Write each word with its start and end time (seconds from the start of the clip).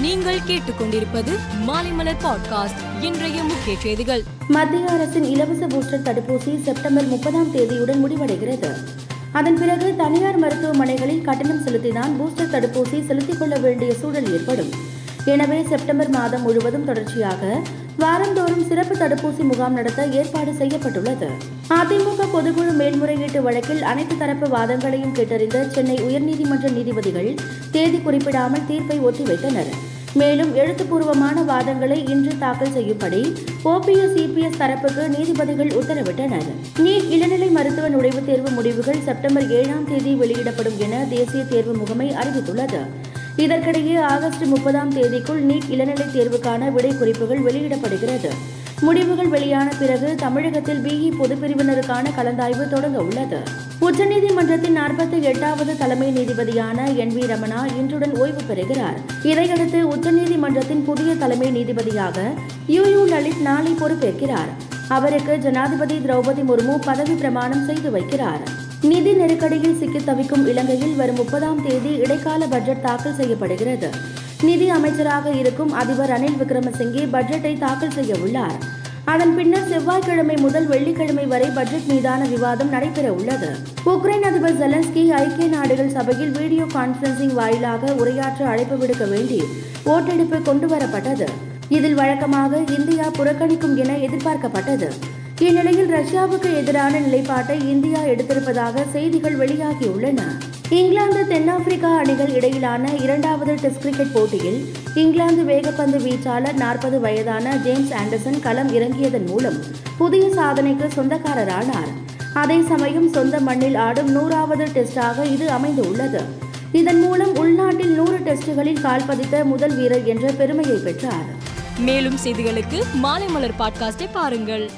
நீங்கள் 0.00 0.38
கேட்டுக்கொண்டிருப்பது 0.38 1.32
மாலைமலர் 1.66 2.20
பாட்காஸ்ட் 2.24 2.80
இன்றைய 3.00 3.42
முக்கிய 3.42 3.76
செய்திகள். 3.78 4.22
மத்திய 4.48 4.86
அரசின் 4.86 5.24
இலவச 5.24 5.66
பூஸ்டர் 5.66 6.06
தடுப்பூசி 6.06 6.62
செப்டம்பர் 6.62 7.06
முப்பதாம் 7.06 7.54
தேதியுடன் 7.54 8.00
முடிவடைகிறது. 8.04 8.70
அதன் 9.32 9.58
பிறகு 9.58 9.94
தனியார் 9.96 10.38
மருத்துவமனைகளில் 10.38 11.22
கட்டணம் 11.22 11.62
செலுத்தினால் 11.62 12.10
பூஸ்டர் 12.20 12.54
தடுப்பூசி 12.54 13.06
செலுத்திக் 13.06 13.38
கொள்ள 13.38 13.58
வேண்டிய 13.58 13.94
சூழல் 13.94 14.32
ஏற்படும். 14.32 14.72
எனவே 15.24 15.62
செப்டம்பர் 15.68 16.08
மாதம் 16.08 16.42
முழுவதும் 16.42 16.84
தொடர்ச்சியாக 16.84 17.60
வாரந்தோறும் 17.98 18.66
சிறப்பு 18.68 18.94
தடுப்பூசி 18.96 19.42
முகாம் 19.42 19.72
நடத்த 19.72 20.06
ஏற்பாடு 20.06 20.52
செய்யப்பட்டுள்ளது. 20.52 21.28
அதிமுக 21.68 22.26
பொதுக்குழு 22.34 22.72
மேல்முறையீட்டு 22.72 23.42
வழக்கில் 23.42 23.82
அனைத்து 23.82 24.16
தரப்பு 24.16 24.46
வாதங்களையும் 24.46 25.14
கேட்டறிந்த 25.14 25.70
சென்னை 25.70 25.96
உயர்நீதிமன்ற 25.96 26.72
நீதிபதிகள் 26.72 27.34
தேதி 27.70 27.98
குறிப்பிடாமல் 27.98 28.66
தீர்ப்பை 28.66 29.00
ஒத்திவைத்தனர். 29.00 29.72
மேலும் 30.14 30.54
எழுத்துப்பூர்வமான 30.54 31.42
வாதங்களை 31.42 32.10
இன்று 32.10 32.38
தாக்கல் 32.38 32.72
செய்யும்படி 32.72 33.34
ஓபிஎஸ் 33.64 34.14
சிபிஎஸ் 34.16 34.58
தரப்புக்கு 34.58 35.08
நீதிபதிகள் 35.08 35.66
உத்தரவிட்டனர். 35.66 36.48
நீட் 36.76 37.08
இளநிலை 37.08 37.48
மருத்துவ 37.48 37.88
நுழைவுத் 37.88 38.24
தேர்வு 38.24 38.50
முடிவுகள் 38.50 39.02
செப்டம்பர் 39.04 39.50
ஏழாம் 39.50 39.88
தேதி 39.88 40.14
வெளியிடப்படும் 40.14 40.78
என 40.78 41.04
தேசிய 41.08 41.44
தேர்வு 41.44 41.74
முகமை 41.76 42.10
அறிவித்துள்ளது. 42.10 42.80
இதற்கிடையே 43.36 44.00
ஆகஸ்ட் 44.00 44.42
முப்பதாம் 44.42 44.92
தேதிக்குள் 44.92 45.44
நீட் 45.48 45.70
இளநிலை 45.70 46.06
தேர்வுக்கான 46.06 46.72
விடை 46.72 46.98
குறிப்புகள் 46.98 47.40
வெளியிடப்படுகிறது. 47.40 48.58
முடிவுகள் 48.80 49.28
வெளியான 49.28 49.72
பிறகு 49.78 50.14
தமிழகத்தில் 50.14 50.82
பிஇ 50.82 51.10
பொதுப்பிரிவினருக்கான 51.18 52.06
கலந்தாய்வு 52.16 52.68
தொடங்க 52.68 52.98
உள்ளது. 52.98 53.38
உச்சநீதிமன்றத்தின் 53.80 54.76
நாற்பத்தி 54.76 55.20
எட்டாவது 55.20 55.76
தலைமை 55.76 56.16
நீதிபதியான 56.16 56.96
என் 56.96 57.10
வி 57.10 57.20
ரமணா 57.20 57.66
இன்றுடன் 57.76 58.18
ஓய்வு 58.18 58.42
பெறுகிறார். 58.46 58.98
இதையடுத்து 59.22 59.88
உச்சநீதிமன்றத்தின் 59.88 60.84
புதிய 60.84 61.14
தலைமை 61.14 61.50
நீதிபதியாக 61.52 62.18
யூ 62.66 62.84
யூ 62.84 63.04
லலித் 63.04 63.42
நாளை 63.42 63.72
பொறுப்பேற்கிறார். 63.72 64.50
அவருக்கு 64.88 65.38
ஜனாதிபதி 65.38 65.96
திரௌபதி 65.98 66.42
முர்மு 66.48 66.76
பதவி 66.84 67.14
பிரமாணம் 67.14 67.64
செய்து 67.64 67.90
வைக்கிறார். 67.90 68.42
நிதி 68.82 69.12
நெருக்கடியில் 69.12 69.78
சிக்கி 69.78 70.04
தவிக்கும் 70.04 70.46
இலங்கையில் 70.46 70.96
வரும் 70.96 71.16
முப்பதாம் 71.16 71.62
தேதி 71.62 71.96
இடைக்கால 71.96 72.46
பட்ஜெட் 72.46 72.82
தாக்கல் 72.82 73.14
செய்யப்படுகிறது. 73.14 73.90
நிதி 74.48 74.66
அமைச்சராக 74.74 75.30
இருக்கும் 75.40 75.72
அதிபர் 75.80 76.10
ரணில் 76.10 76.38
விக்ரமசிங்கே 76.40 77.02
பட்ஜெட்டை 77.14 77.52
தாக்கல் 77.64 77.96
செய்ய 77.96 78.12
உள்ளார். 78.24 78.56
அதன் 79.12 79.34
பின்னர் 79.38 79.68
செவ்வாய்க்கிழமை 79.70 80.36
முதல் 80.44 80.66
வெள்ளிக்கிழமை 80.72 81.26
வரை 81.32 81.48
பட்ஜெட் 81.58 81.88
மீதான 81.90 82.26
விவாதம் 82.32 82.72
நடைபெற 82.74 83.06
உள்ளது. 83.18 83.50
உக்ரைன் 83.92 84.26
அதிபர் 84.28 84.58
ஜெலன்ஸ்கி 84.62 85.04
ஐக்கிய 85.20 85.48
நாடுகள் 85.56 85.92
சபையில் 85.96 86.32
வீடியோ 86.38 86.64
கான்பரன்சிங் 86.76 87.36
வாயிலாக 87.40 87.92
உரையாற்ற 88.02 88.48
அழைப்பு 88.52 88.78
விடுக்க 88.78 89.06
வேண்டி 89.14 89.40
ஓட்டெடுப்பு 89.94 90.40
கொண்டுவரப்பட்டது 90.48 91.28
இதில் 91.78 91.98
வழக்கமாக 92.00 92.62
இந்தியா 92.78 93.08
புறக்கணிக்கும் 93.18 93.76
என 93.76 93.96
எதிர்பார்க்கப்பட்டது. 94.06 94.90
இந்நிலையில் 95.40 95.92
ரஷ்யாவுக்கு 95.92 96.56
எதிரான 96.56 96.98
நிலைப்பாட்டை 96.98 97.58
இந்தியா 97.60 98.00
எடுத்திருப்பதாக 98.00 98.90
செய்திகள் 98.90 99.38
வெளியாகியுள்ளன. 99.38 100.20
இங்கிலாந்து 100.68 101.26
தென்னாப்பிரிக்கா 101.26 101.96
அணிகள் 101.96 102.32
இடையிலான 102.32 102.90
இரண்டாவது 103.02 103.54
டெஸ்ட் 103.54 103.80
கிரிக்கெட் 103.80 104.12
போட்டியில் 104.12 104.72
இங்கிலாந்து 104.94 105.42
வேகப்பந்து 105.42 106.00
வீச்சாளர் 106.00 106.52
நாற்பது 106.52 107.00
வயதான 107.00 107.56
ஜேம்ஸ் 107.56 107.92
ஆண்டர்சன் 107.92 108.40
களம் 108.40 108.74
இறங்கியதன் 108.76 109.26
மூலம் 109.26 109.58
புதிய 109.98 110.28
சாதனைக்கு 110.28 110.88
சொந்தக்காரரானார். 110.96 111.92
அதே 112.34 112.62
சமயம் 112.68 113.12
சொந்த 113.12 113.40
மண்ணில் 113.40 113.74
ஆடும் 113.74 114.10
நூறாவது 114.10 114.64
டெஸ்டாக 114.64 115.32
இது 115.32 115.50
அமைந்துள்ளது. 115.50 116.20
இதன் 116.72 117.00
மூலம் 117.00 117.36
உள்நாட்டில் 117.36 117.94
நூறு 117.94 118.18
டெஸ்டுகளில் 118.18 118.80
கால் 118.80 119.06
பதித்த 119.06 119.44
முதல் 119.44 119.76
வீரர் 119.76 120.04
என்ற 120.04 120.30
பெருமையை 120.30 120.76
பெற்றார். 120.76 121.28
மேலும் 121.78 122.18
செய்திகளுக்கு 122.24 122.82
மாலை 122.94 123.26
மலர் 123.28 123.58
பாட்காஸ்டை 123.58 124.08
பாருங்கள். 124.12 124.70